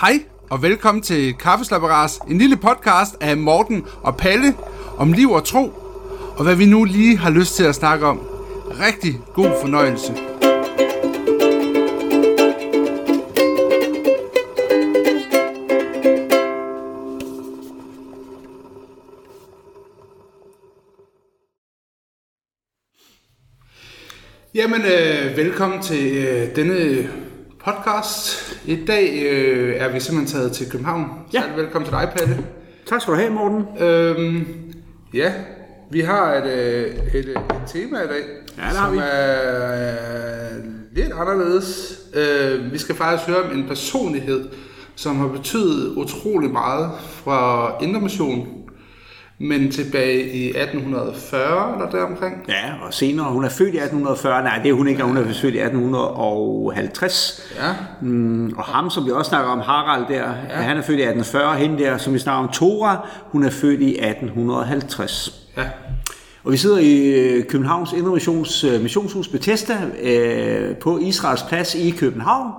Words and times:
Hej 0.00 0.24
og 0.50 0.62
velkommen 0.62 1.02
til 1.02 1.34
Kaffeslapperas, 1.34 2.20
en 2.28 2.38
lille 2.38 2.56
podcast 2.56 3.16
af 3.20 3.36
Morten 3.36 3.84
og 4.02 4.16
Palle 4.16 4.54
om 4.96 5.12
liv 5.12 5.30
og 5.30 5.44
tro, 5.44 5.72
og 6.36 6.44
hvad 6.44 6.56
vi 6.56 6.66
nu 6.66 6.84
lige 6.84 7.16
har 7.16 7.30
lyst 7.30 7.56
til 7.56 7.64
at 7.64 7.74
snakke 7.74 8.06
om. 8.06 8.18
Rigtig 8.80 9.14
god 9.34 9.50
fornøjelse. 9.60 10.12
Jamen, 24.54 24.82
øh, 24.82 25.36
velkommen 25.36 25.82
til 25.82 26.16
øh, 26.16 26.56
denne 26.56 27.25
podcast. 27.66 28.56
I 28.66 28.84
dag 28.86 29.22
øh, 29.22 29.76
er 29.76 29.92
vi 29.92 30.00
simpelthen 30.00 30.38
taget 30.40 30.52
til 30.52 30.70
København. 30.70 31.10
Ja. 31.32 31.42
Så 31.42 31.56
velkommen 31.62 31.90
til 31.90 31.98
dig, 31.98 32.12
Palle. 32.16 32.46
Tak 32.86 33.00
skal 33.00 33.14
du 33.14 33.18
have, 33.18 33.30
Morten. 33.32 33.64
Øhm, 33.80 34.46
ja, 35.14 35.32
vi 35.90 36.00
har 36.00 36.34
et, 36.34 36.46
øh, 36.52 36.96
et, 37.14 37.28
et 37.28 37.36
tema 37.66 37.96
i 38.02 38.06
dag, 38.06 38.22
Ja, 38.58 38.70
som 38.74 38.92
vi. 38.92 38.98
er 39.02 40.48
lidt 40.92 41.12
anderledes. 41.12 41.98
Øh, 42.14 42.72
vi 42.72 42.78
skal 42.78 42.94
faktisk 42.94 43.28
høre 43.28 43.42
om 43.42 43.58
en 43.58 43.68
personlighed, 43.68 44.48
som 44.94 45.16
har 45.18 45.28
betydet 45.28 45.88
utrolig 45.96 46.50
meget 46.50 46.90
fra 47.00 47.72
Indre 47.82 48.00
Mission, 48.00 48.48
men 49.38 49.70
tilbage 49.70 50.32
i 50.32 50.46
1840 50.48 51.72
eller 51.74 51.90
deromkring. 51.90 52.44
Ja, 52.48 52.72
og 52.86 52.94
senere, 52.94 53.26
hun 53.32 53.44
er 53.44 53.48
født 53.48 53.74
i 53.74 53.78
1840. 53.78 54.42
Nej, 54.42 54.60
det 54.62 54.68
er 54.68 54.72
hun 54.72 54.88
ikke, 54.88 55.02
hun 55.02 55.16
er 55.16 55.24
født 55.24 55.54
i 55.54 55.58
1850. 55.58 57.42
Ja, 57.56 57.74
Mm, 58.00 58.54
og 58.56 58.64
ham, 58.64 58.90
som 58.90 59.06
vi 59.06 59.10
også 59.10 59.28
snakker 59.28 59.50
om, 59.50 59.60
Harald 59.60 60.04
der, 60.08 60.24
ja. 60.50 60.54
han 60.54 60.76
er 60.76 60.82
født 60.82 60.98
i 60.98 61.02
1840. 61.02 61.56
Hende 61.56 61.78
der, 61.84 61.98
som 61.98 62.14
vi 62.14 62.18
snakker 62.18 62.42
om, 62.44 62.52
Tora, 62.52 63.08
hun 63.22 63.44
er 63.44 63.50
født 63.50 63.80
i 63.80 63.98
1850. 63.98 65.48
ja. 65.56 65.64
Og 66.44 66.52
vi 66.52 66.56
sidder 66.56 66.78
i 66.78 67.06
øh, 67.06 67.44
Københavns 67.44 67.92
Indre 67.92 68.12
Missions 68.12 68.64
missionshus 68.82 69.28
Bethesda 69.28 69.76
øh, 70.02 70.76
på 70.76 70.98
Israels 70.98 71.42
plads 71.42 71.74
i 71.74 71.90
København. 71.90 72.52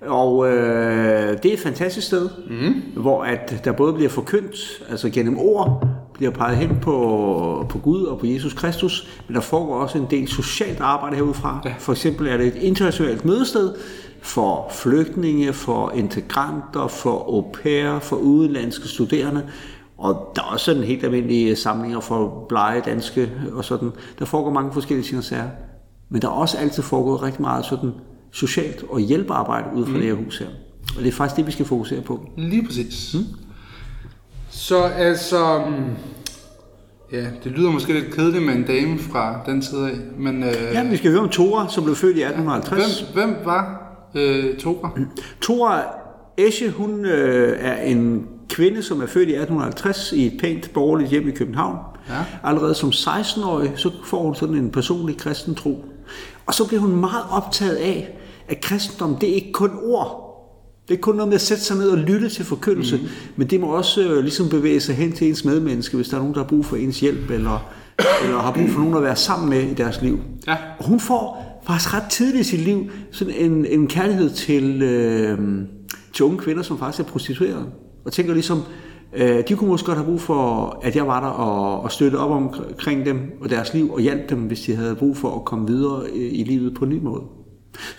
Og 0.00 0.48
øh, 0.48 1.42
det 1.42 1.46
er 1.46 1.52
et 1.52 1.60
fantastisk 1.60 2.06
sted, 2.06 2.28
mm. 2.50 3.02
hvor 3.02 3.22
at 3.24 3.60
der 3.64 3.72
både 3.72 3.92
bliver 3.92 4.10
forkyndt, 4.10 4.82
altså 4.90 5.10
gennem 5.10 5.38
ord, 5.38 5.88
bliver 6.14 6.30
peget 6.30 6.56
hen 6.56 6.78
på, 6.82 7.66
på 7.68 7.78
Gud 7.78 8.02
og 8.02 8.18
på 8.18 8.26
Jesus 8.26 8.54
Kristus, 8.54 9.22
men 9.26 9.34
der 9.34 9.40
foregår 9.40 9.74
også 9.74 9.98
en 9.98 10.06
del 10.10 10.28
socialt 10.28 10.80
arbejde 10.80 11.16
herudefra. 11.16 11.62
Ja. 11.64 11.74
For 11.78 11.92
eksempel 11.92 12.26
er 12.26 12.36
det 12.36 12.46
et 12.46 12.54
internationalt 12.54 13.24
mødested 13.24 13.74
for 14.22 14.68
flygtninge, 14.70 15.52
for 15.52 15.90
integranter, 15.90 16.88
for 16.88 17.34
au 17.34 17.52
pair, 17.62 17.98
for 17.98 18.16
udenlandske 18.16 18.88
studerende, 18.88 19.42
og 19.98 20.32
der 20.36 20.42
er 20.42 20.46
også 20.46 20.64
sådan 20.64 20.82
helt 20.82 21.04
almindelige 21.04 21.56
samlinger 21.56 22.00
for 22.00 22.46
blege 22.48 22.80
danske 22.80 23.30
og 23.52 23.64
sådan. 23.64 23.90
Der 24.18 24.24
foregår 24.24 24.50
mange 24.50 24.72
forskellige 24.72 25.06
ting 25.06 25.18
og 25.18 25.24
sager. 25.24 25.48
Men 26.08 26.22
der 26.22 26.28
er 26.28 26.32
også 26.32 26.58
altid 26.58 26.82
foregået 26.82 27.22
rigtig 27.22 27.42
meget 27.42 27.64
sådan 27.64 27.92
socialt 28.32 28.84
og 28.90 29.00
hjælpearbejde 29.00 29.66
ud 29.74 29.84
fra 29.84 29.92
mm. 29.92 29.98
det 29.98 30.06
her 30.06 30.14
hus 30.14 30.38
her. 30.38 30.46
Og 30.96 31.02
det 31.02 31.08
er 31.08 31.12
faktisk 31.12 31.36
det, 31.36 31.46
vi 31.46 31.52
skal 31.52 31.66
fokusere 31.66 32.00
på. 32.00 32.30
Lige 32.36 32.66
præcis. 32.66 33.14
Mm. 33.14 33.24
Så 34.50 34.82
altså, 34.82 35.62
mm, 35.68 35.84
ja, 37.12 37.26
det 37.44 37.52
lyder 37.52 37.70
måske 37.70 37.92
lidt 37.92 38.14
kedeligt 38.14 38.44
med 38.44 38.54
en 38.54 38.64
dame 38.64 38.98
fra 38.98 39.40
den 39.46 39.62
side 39.62 39.90
af, 39.90 39.96
men 40.18 40.42
øh, 40.42 40.54
Ja, 40.72 40.88
vi 40.90 40.96
skal 40.96 41.10
høre 41.10 41.20
om 41.20 41.28
Tora, 41.28 41.70
som 41.70 41.84
blev 41.84 41.96
født 41.96 42.16
i 42.16 42.22
1850. 42.22 43.00
hvem, 43.00 43.28
hvem 43.28 43.36
var 43.44 43.82
øh, 44.14 44.56
Tora? 44.56 44.90
Tora 45.40 45.82
Esche, 46.36 46.70
hun 46.70 47.04
øh, 47.04 47.56
er 47.60 47.82
en 47.82 48.26
kvinde, 48.48 48.82
som 48.82 49.00
er 49.00 49.06
født 49.06 49.28
i 49.28 49.32
1850 49.32 50.12
i 50.12 50.26
et 50.26 50.32
pænt 50.40 50.70
borgerligt 50.74 51.10
hjem 51.10 51.28
i 51.28 51.30
København. 51.30 51.76
Ja. 52.08 52.24
Allerede 52.44 52.74
som 52.74 52.88
16-årig, 52.88 53.72
så 53.76 53.90
får 54.04 54.22
hun 54.22 54.34
sådan 54.34 54.54
en 54.54 54.70
personlig 54.70 55.16
kristen 55.16 55.54
tro. 55.54 55.84
Og 56.46 56.54
så 56.54 56.68
bliver 56.68 56.80
hun 56.80 56.96
meget 56.96 57.24
optaget 57.30 57.76
af, 57.76 58.17
at 58.48 58.60
kristendom, 58.60 59.16
det 59.16 59.30
er 59.30 59.34
ikke 59.34 59.52
kun 59.52 59.70
ord. 59.82 60.24
Det 60.82 60.90
er 60.90 60.92
ikke 60.92 61.02
kun 61.02 61.14
noget 61.14 61.28
med 61.28 61.34
at 61.34 61.40
sætte 61.40 61.62
sig 61.62 61.76
ned 61.76 61.88
og 61.88 61.98
lytte 61.98 62.28
til 62.28 62.44
forkyndelse, 62.44 62.96
mm. 62.96 63.08
men 63.36 63.46
det 63.46 63.60
må 63.60 63.66
også 63.66 64.08
øh, 64.08 64.22
ligesom 64.22 64.48
bevæge 64.48 64.80
sig 64.80 64.94
hen 64.94 65.12
til 65.12 65.28
ens 65.28 65.44
medmenneske, 65.44 65.96
hvis 65.96 66.08
der 66.08 66.16
er 66.16 66.20
nogen, 66.20 66.34
der 66.34 66.40
har 66.40 66.48
brug 66.48 66.64
for 66.64 66.76
ens 66.76 67.00
hjælp, 67.00 67.30
eller, 67.30 67.72
eller 68.24 68.38
har 68.38 68.52
brug 68.52 68.68
for 68.68 68.80
nogen 68.80 68.96
at 68.96 69.02
være 69.02 69.16
sammen 69.16 69.50
med 69.50 69.62
i 69.62 69.74
deres 69.74 70.02
liv. 70.02 70.20
Ja. 70.46 70.56
Og 70.78 70.84
hun 70.84 71.00
får 71.00 71.44
faktisk 71.66 71.94
ret 71.94 72.10
tidligt 72.10 72.46
i 72.46 72.50
sit 72.50 72.60
liv 72.60 72.90
sådan 73.10 73.34
en, 73.34 73.66
en 73.66 73.86
kærlighed 73.86 74.30
til, 74.30 74.82
øh, 74.82 75.38
til 76.14 76.24
unge 76.24 76.38
kvinder, 76.38 76.62
som 76.62 76.78
faktisk 76.78 77.00
er 77.00 77.04
prostituerede. 77.04 77.66
Og 78.04 78.12
tænker 78.12 78.32
ligesom, 78.32 78.62
øh, 79.16 79.42
de 79.48 79.54
kunne 79.54 79.70
måske 79.70 79.86
godt 79.86 79.98
have 79.98 80.06
brug 80.06 80.20
for, 80.20 80.80
at 80.82 80.96
jeg 80.96 81.06
var 81.06 81.20
der 81.20 81.28
og, 81.28 81.80
og 81.80 81.92
støtte 81.92 82.16
op 82.16 82.30
omkring 82.30 83.06
dem 83.06 83.20
og 83.40 83.50
deres 83.50 83.74
liv, 83.74 83.92
og 83.92 84.00
hjælpe 84.00 84.24
dem, 84.28 84.38
hvis 84.38 84.60
de 84.60 84.74
havde 84.74 84.94
brug 84.94 85.16
for 85.16 85.36
at 85.36 85.44
komme 85.44 85.66
videre 85.66 86.10
i, 86.14 86.28
i 86.28 86.44
livet 86.44 86.74
på 86.74 86.84
en 86.84 86.90
ny 86.90 87.02
måde. 87.02 87.22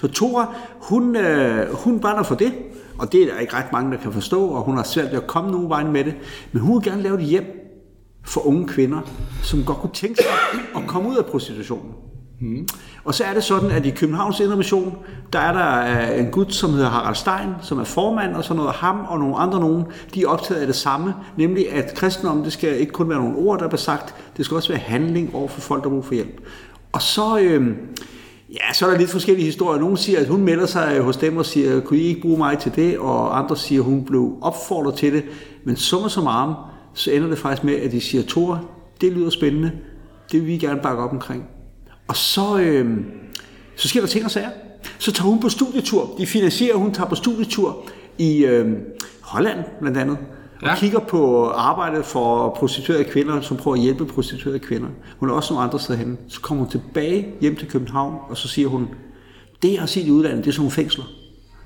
Så 0.02 0.08
Tora, 0.08 0.54
hun, 0.82 1.16
øh, 1.16 1.74
hun 1.74 2.00
brænder 2.00 2.24
for 2.24 2.36
det, 2.36 2.54
og 2.98 3.12
det 3.12 3.24
er 3.24 3.34
der 3.34 3.40
ikke 3.40 3.54
ret 3.54 3.72
mange, 3.72 3.92
der 3.92 3.98
kan 3.98 4.14
forstå, 4.14 4.48
og 4.48 4.62
hun 4.62 4.76
har 4.76 4.84
svært 4.84 5.12
ved 5.12 5.18
at 5.18 5.28
komme 5.28 5.52
nogen 5.52 5.70
vej 5.70 5.84
med 5.84 6.04
det, 6.04 6.16
men 6.52 6.62
hun 6.62 6.76
vil 6.76 6.92
gerne 6.92 7.02
lave 7.02 7.18
det 7.18 7.26
hjem 7.26 7.44
for 8.26 8.48
unge 8.48 8.68
kvinder, 8.68 9.02
som 9.44 9.64
godt 9.64 9.78
kunne 9.78 9.94
tænke 9.94 10.24
sig 10.24 10.62
at 10.76 10.88
komme 10.88 11.10
ud 11.10 11.16
af 11.16 11.26
prostitutionen. 11.26 11.92
Mm. 12.42 12.68
Og 13.04 13.16
så 13.16 13.24
er 13.24 13.34
det 13.34 13.44
sådan, 13.44 13.72
at 13.72 13.86
i 13.86 13.90
Københavns 13.90 14.40
Indre 14.40 14.58
Mission, 14.58 14.98
der 15.34 15.40
er 15.40 15.54
der 15.54 16.12
øh, 16.14 16.20
en 16.20 16.32
gut, 16.32 16.54
som 16.54 16.72
hedder 16.72 16.90
Harald 16.90 17.16
Stein, 17.16 17.50
som 17.62 17.80
er 17.80 17.84
formand, 17.84 18.36
og 18.36 18.44
så 18.44 18.54
noget 18.54 18.72
ham 18.72 19.06
og 19.10 19.20
nogle 19.20 19.36
andre 19.36 19.60
nogen, 19.60 19.86
de 20.14 20.22
er 20.24 20.28
optaget 20.28 20.62
af 20.62 20.68
det 20.68 20.76
samme, 20.76 21.14
nemlig 21.38 21.72
at 21.72 21.94
kristendom, 21.96 22.44
det 22.44 22.54
skal 22.54 22.80
ikke 22.80 22.92
kun 22.92 23.10
være 23.10 23.20
nogle 23.20 23.38
ord, 23.38 23.60
der 23.60 23.68
bliver 23.68 23.78
sagt, 23.78 24.16
det 24.38 24.46
skal 24.46 24.56
også 24.56 24.70
være 24.70 24.80
handling 24.80 25.36
over 25.36 25.48
for 25.48 25.62
folk, 25.62 25.84
der 25.84 25.90
har 25.90 25.96
brug 25.96 26.06
for 26.06 26.14
hjælp. 26.14 26.42
Og 26.92 27.02
så, 27.02 27.40
øh, 27.40 27.78
ja, 28.54 28.74
så 28.74 28.86
er 28.86 28.90
der 28.90 28.98
lidt 28.98 29.10
forskellige 29.10 29.46
historier. 29.46 29.80
Nogle 29.80 29.98
siger, 29.98 30.20
at 30.20 30.28
hun 30.28 30.42
melder 30.42 30.66
sig 30.66 31.00
hos 31.00 31.18
dem 31.18 31.38
og 31.38 31.46
siger, 31.46 31.80
kunne 31.80 32.00
I 32.00 32.04
ikke 32.04 32.22
bruge 32.22 32.38
mig 32.38 32.60
til 32.60 32.76
det? 32.76 33.00
Og 33.00 33.38
andre 33.38 33.58
siger, 33.58 33.82
at 33.82 33.86
hun 33.86 34.06
blev 34.06 34.38
opfordret 34.42 34.96
til 34.96 35.14
det. 35.14 35.24
Men 35.64 35.76
summa 35.76 36.10
summarum, 36.10 36.56
så 36.94 37.12
ender 37.12 37.30
det 37.30 37.38
faktisk 37.38 37.64
med, 37.64 37.76
at 37.76 37.92
de 37.92 38.02
siger, 38.02 38.24
Tore, 38.24 38.60
det 39.02 39.12
lyder 39.12 39.30
spændende, 39.30 39.72
det 40.32 40.40
vil 40.40 40.48
vi 40.48 40.58
gerne 40.58 40.82
bakke 40.82 41.04
op 41.04 41.12
omkring. 41.12 41.44
Og 42.08 42.16
så, 42.16 42.60
øh, 42.60 42.98
så 43.76 43.88
sker 43.88 44.00
der 44.00 44.08
ting 44.08 44.26
og 44.26 44.32
sager. 44.32 44.50
Så 45.00 45.12
tager 45.12 45.30
hun 45.30 45.40
på 45.40 45.50
studietur. 45.50 46.16
De 46.18 46.26
finansierer, 46.26 46.76
hun 46.76 46.94
tager 46.94 47.10
på 47.10 47.16
studietur 47.16 47.84
i 48.18 48.46
øh, 48.46 48.78
Holland 49.22 49.60
blandt 49.82 49.98
andet. 49.98 50.18
Og 50.62 50.68
Ja. 50.68 50.76
kigger 50.76 51.00
på 51.00 51.46
arbejdet 51.48 52.06
for 52.06 52.50
prostituerede 52.58 53.04
kvinder, 53.04 53.42
som 53.42 53.58
prøver 53.58 53.76
at 53.78 53.84
hjælpe 53.84 54.06
prostituerede 54.06 54.60
kvinder. 54.60 54.88
Hun 55.20 55.30
er 55.30 55.34
også 55.34 55.54
nogle 55.54 55.64
andre 55.68 55.80
steder 55.80 56.00
henne. 56.00 56.18
Så 56.28 56.42
kommer 56.42 56.64
hun 56.64 56.72
tilbage 56.72 57.28
hjem 57.42 57.56
til 57.56 57.68
København, 57.68 58.16
og 58.30 58.38
så 58.38 58.48
siger 58.48 58.68
hun, 58.68 58.88
det 59.62 59.72
jeg 59.72 59.80
har 59.80 59.88
set 59.88 60.08
i 60.08 60.12
udlandet, 60.12 60.46
det 60.46 60.48
er 60.48 60.54
sådan 60.54 60.62
nogle 60.62 60.72
fængsler. 60.72 61.04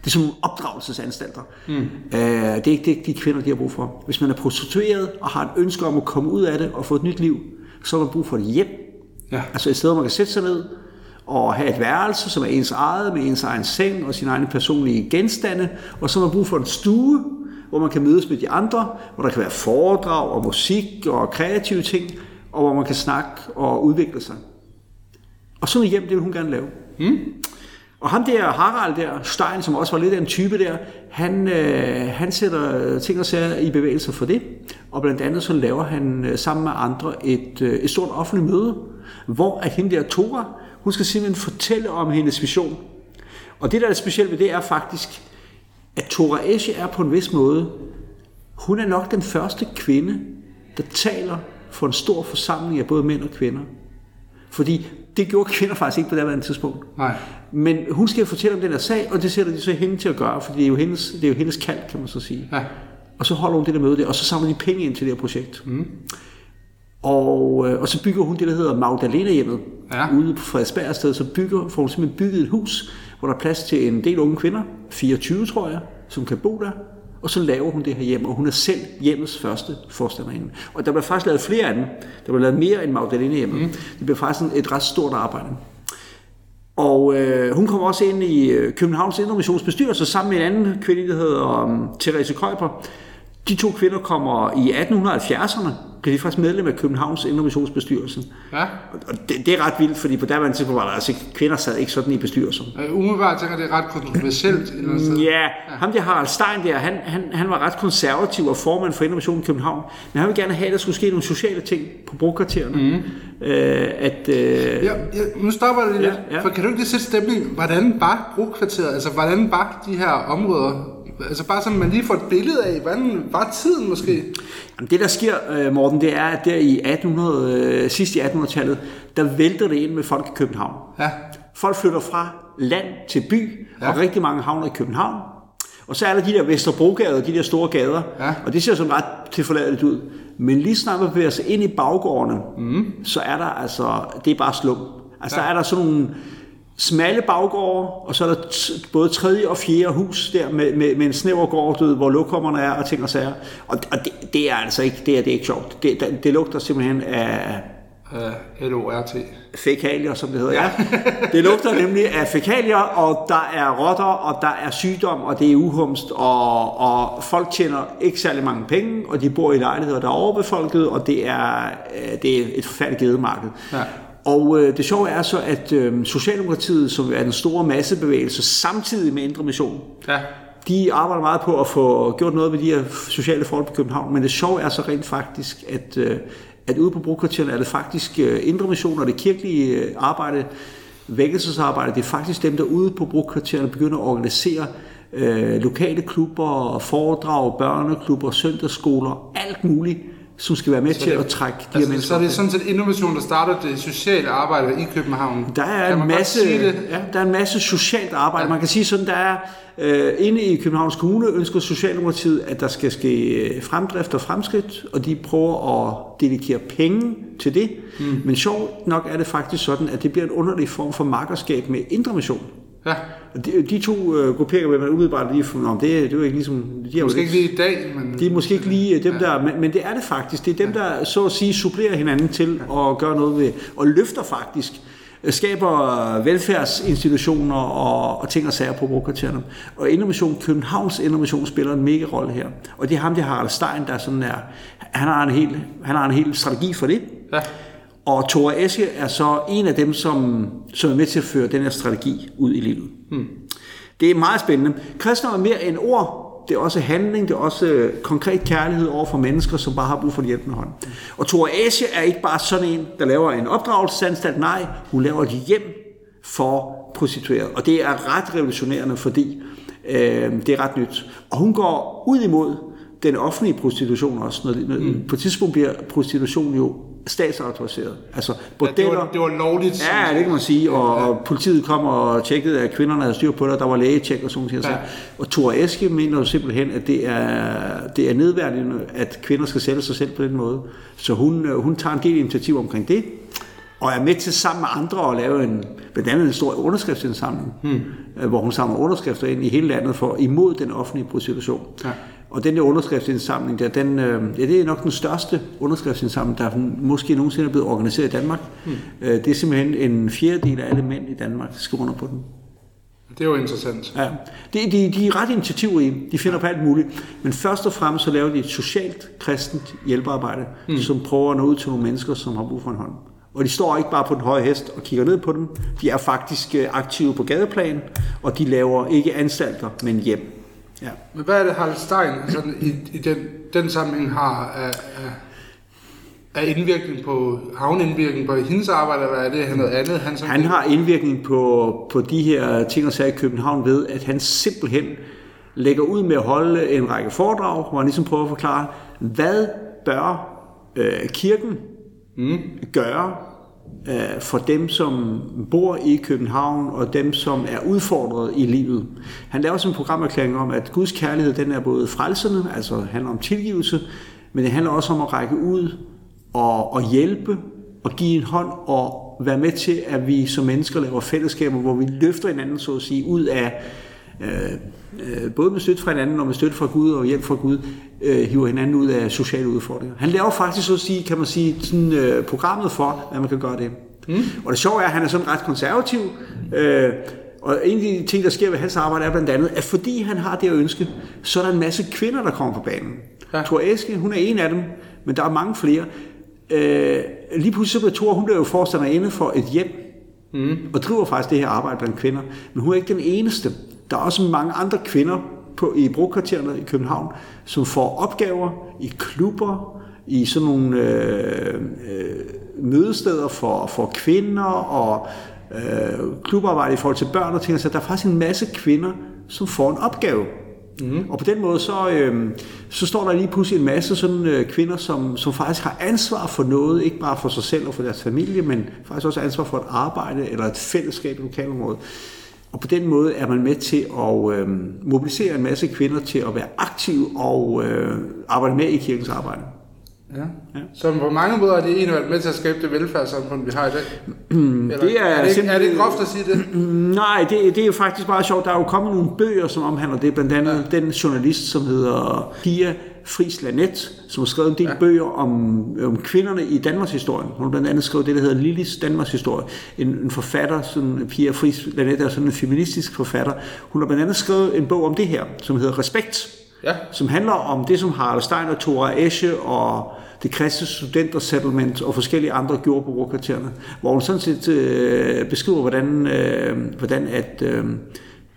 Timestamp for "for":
3.72-4.04, 8.26-8.38, 16.48-16.58, 34.12-34.26, 51.72-51.88, 60.42-60.54, 108.94-109.04, 116.42-116.50, 220.94-221.04, 225.44-225.60, 246.74-246.88, 259.06-259.18, 260.14-260.22, 266.24-266.76, 299.96-300.16, 322.62-322.72, 354.22-354.38, 382.72-383.10, 399.12-399.32, 413.28-413.68, 413.68-413.92, 426.28-426.44, 427.18-427.30, 427.74-427.84, 429.44-429.58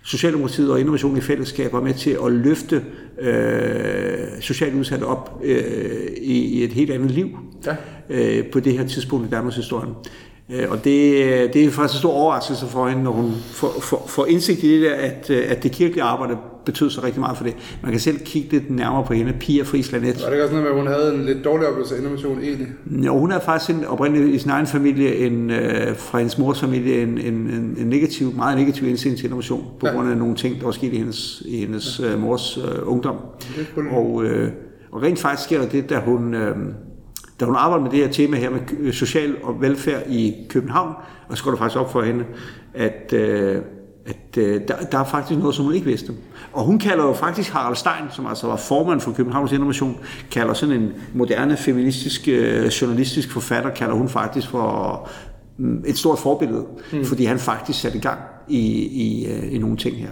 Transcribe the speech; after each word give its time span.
Socialdemokratiet 0.05 0.71
og 0.71 0.81
Innovation 0.81 1.17
i 1.17 1.21
Fællesskab 1.21 1.73
var 1.73 1.81
med 1.81 1.95
til 1.95 2.19
at 2.25 2.33
løfte 2.33 2.85
øh, 3.21 4.16
socialt 4.41 4.75
udsatte 4.75 5.05
op 5.05 5.41
øh, 5.45 6.07
i, 6.17 6.39
i 6.39 6.65
et 6.65 6.73
helt 6.73 6.91
andet 6.91 7.11
liv 7.11 7.29
ja. 7.67 7.77
øh, 8.11 8.51
på 8.51 8.61
det 8.61 8.73
her 8.73 8.87
tidspunkt 8.87 9.27
i 9.27 9.31
Danmarks 9.31 9.57
historie. 9.57 9.89
Øh, 10.53 10.71
og 10.71 10.85
det, 10.85 11.55
det 11.55 11.65
er 11.65 11.71
faktisk 11.71 11.95
en 11.95 11.99
stor 11.99 12.13
overraskelse 12.13 12.67
for 12.67 12.89
hende, 12.89 13.03
når 13.03 13.11
hun 13.11 13.33
får, 13.51 13.81
får, 13.81 14.05
får 14.09 14.27
indsigt 14.27 14.63
i 14.63 14.75
det 14.75 14.83
der, 14.83 14.95
at, 14.95 15.31
øh, 15.31 15.45
at 15.49 15.63
det 15.63 15.73
kirkelige 15.73 16.03
arbejde 16.03 16.37
betød 16.65 16.91
så 16.91 17.05
rigtig 17.05 17.21
meget 17.21 17.37
for 17.37 17.45
det. 17.45 17.57
Man 17.83 17.91
kan 17.91 18.01
selv 18.01 18.19
kigge 18.19 18.49
lidt 18.51 18.71
nærmere 18.71 19.05
på 19.05 19.13
hende, 19.15 19.33
Pia 19.41 19.63
Friis 19.63 19.93
Lanet. 19.93 20.23
Var 20.25 20.31
det 20.31 20.43
også 20.43 20.55
noget 20.55 20.63
med, 20.63 20.73
at 20.73 20.79
hun 20.79 20.87
havde 20.87 21.15
en 21.15 21.25
lidt 21.25 21.45
dårlig 21.45 21.69
oplevelse 21.69 21.95
af 21.95 21.99
innovation 21.99 22.39
egentlig? 22.39 22.67
Jo, 22.89 23.19
hun 23.19 23.33
er 23.33 23.41
faktisk 23.41 23.71
en, 23.71 23.85
oprindeligt 23.85 24.35
i 24.35 24.39
sin 24.39 24.51
egen 24.51 24.67
familie, 24.67 25.17
en, 25.17 25.51
øh, 25.51 25.97
fra 25.97 26.19
hendes 26.19 26.39
mors 26.39 26.61
familie, 26.61 27.03
en, 27.03 27.19
en, 27.19 27.35
en, 27.35 27.77
en 27.81 27.87
negativ, 27.87 28.33
meget 28.37 28.59
negativ 28.59 28.89
indsigt 28.89 29.17
til 29.17 29.25
innovation, 29.25 29.65
på 29.81 29.87
ja. 29.87 29.93
grund 29.93 30.11
af 30.11 30.17
nogle 30.17 30.35
ting, 30.35 30.59
der 30.59 30.65
var 30.65 30.73
sket 30.73 30.93
i 30.93 30.97
hendes, 30.97 31.43
i 31.47 31.59
hendes 31.59 32.01
ja. 32.01 32.13
øh, 32.13 32.21
mors 32.21 32.59
øh, 32.59 32.89
ungdom. 32.89 33.17
Og, 33.91 34.25
øh, 34.25 34.51
og 34.93 35.03
rent 35.03 35.19
faktisk 35.19 35.45
sker 35.45 35.61
der 35.61 35.69
det, 35.69 35.91
da 35.91 35.99
hun... 35.99 36.35
Øh, 36.35 36.57
da 37.41 37.45
hun 37.45 37.57
arbejder 37.57 37.83
med 37.83 37.91
det 37.91 37.99
her 37.99 38.09
tema 38.09 38.37
her 38.37 38.51
med 38.51 38.93
social 38.93 39.37
og 39.43 39.61
velfærd 39.61 40.03
i 40.09 40.35
København, 40.49 40.95
og 41.29 41.39
så 41.39 41.45
går 41.45 41.51
det 41.51 41.59
faktisk 41.59 41.81
op 41.81 41.93
for 41.93 42.03
hende, 42.03 42.25
at, 42.75 43.13
øh, 43.13 43.63
at 44.07 44.39
øh, 44.39 44.61
der, 44.69 44.75
der 44.93 44.99
er 44.99 45.05
faktisk 45.05 45.41
noget, 45.41 45.55
som 45.55 45.65
hun 45.65 45.75
ikke 45.75 45.87
vidste. 45.87 46.13
Og 46.53 46.65
hun 46.65 46.79
kalder 46.79 47.05
jo 47.05 47.13
faktisk 47.13 47.53
Harald 47.53 47.77
Stein, 47.77 48.05
som 48.11 48.27
altså 48.27 48.47
var 48.47 48.57
formand 48.57 49.01
for 49.01 49.13
Københavns 49.13 49.53
Innovation, 49.53 49.99
kalder 50.31 50.55
sådan 50.55 50.83
en 50.83 50.93
moderne 51.15 51.57
feministisk 51.57 52.29
øh, 52.29 52.67
journalistisk 52.67 53.33
forfatter, 53.33 53.71
kalder 53.71 53.95
hun 53.95 54.09
faktisk 54.09 54.49
for 54.49 55.09
mm, 55.59 55.85
et 55.87 55.99
stort 55.99 56.19
forbillede, 56.19 56.65
mm. 56.93 57.05
fordi 57.05 57.25
han 57.25 57.39
faktisk 57.39 57.81
satte 57.81 57.99
i 57.99 58.01
gang 58.01 58.21
i, 58.49 58.61
i, 58.83 59.27
øh, 59.27 59.55
i 59.55 59.59
nogle 59.59 59.77
ting 59.77 59.97
her. 59.97 60.11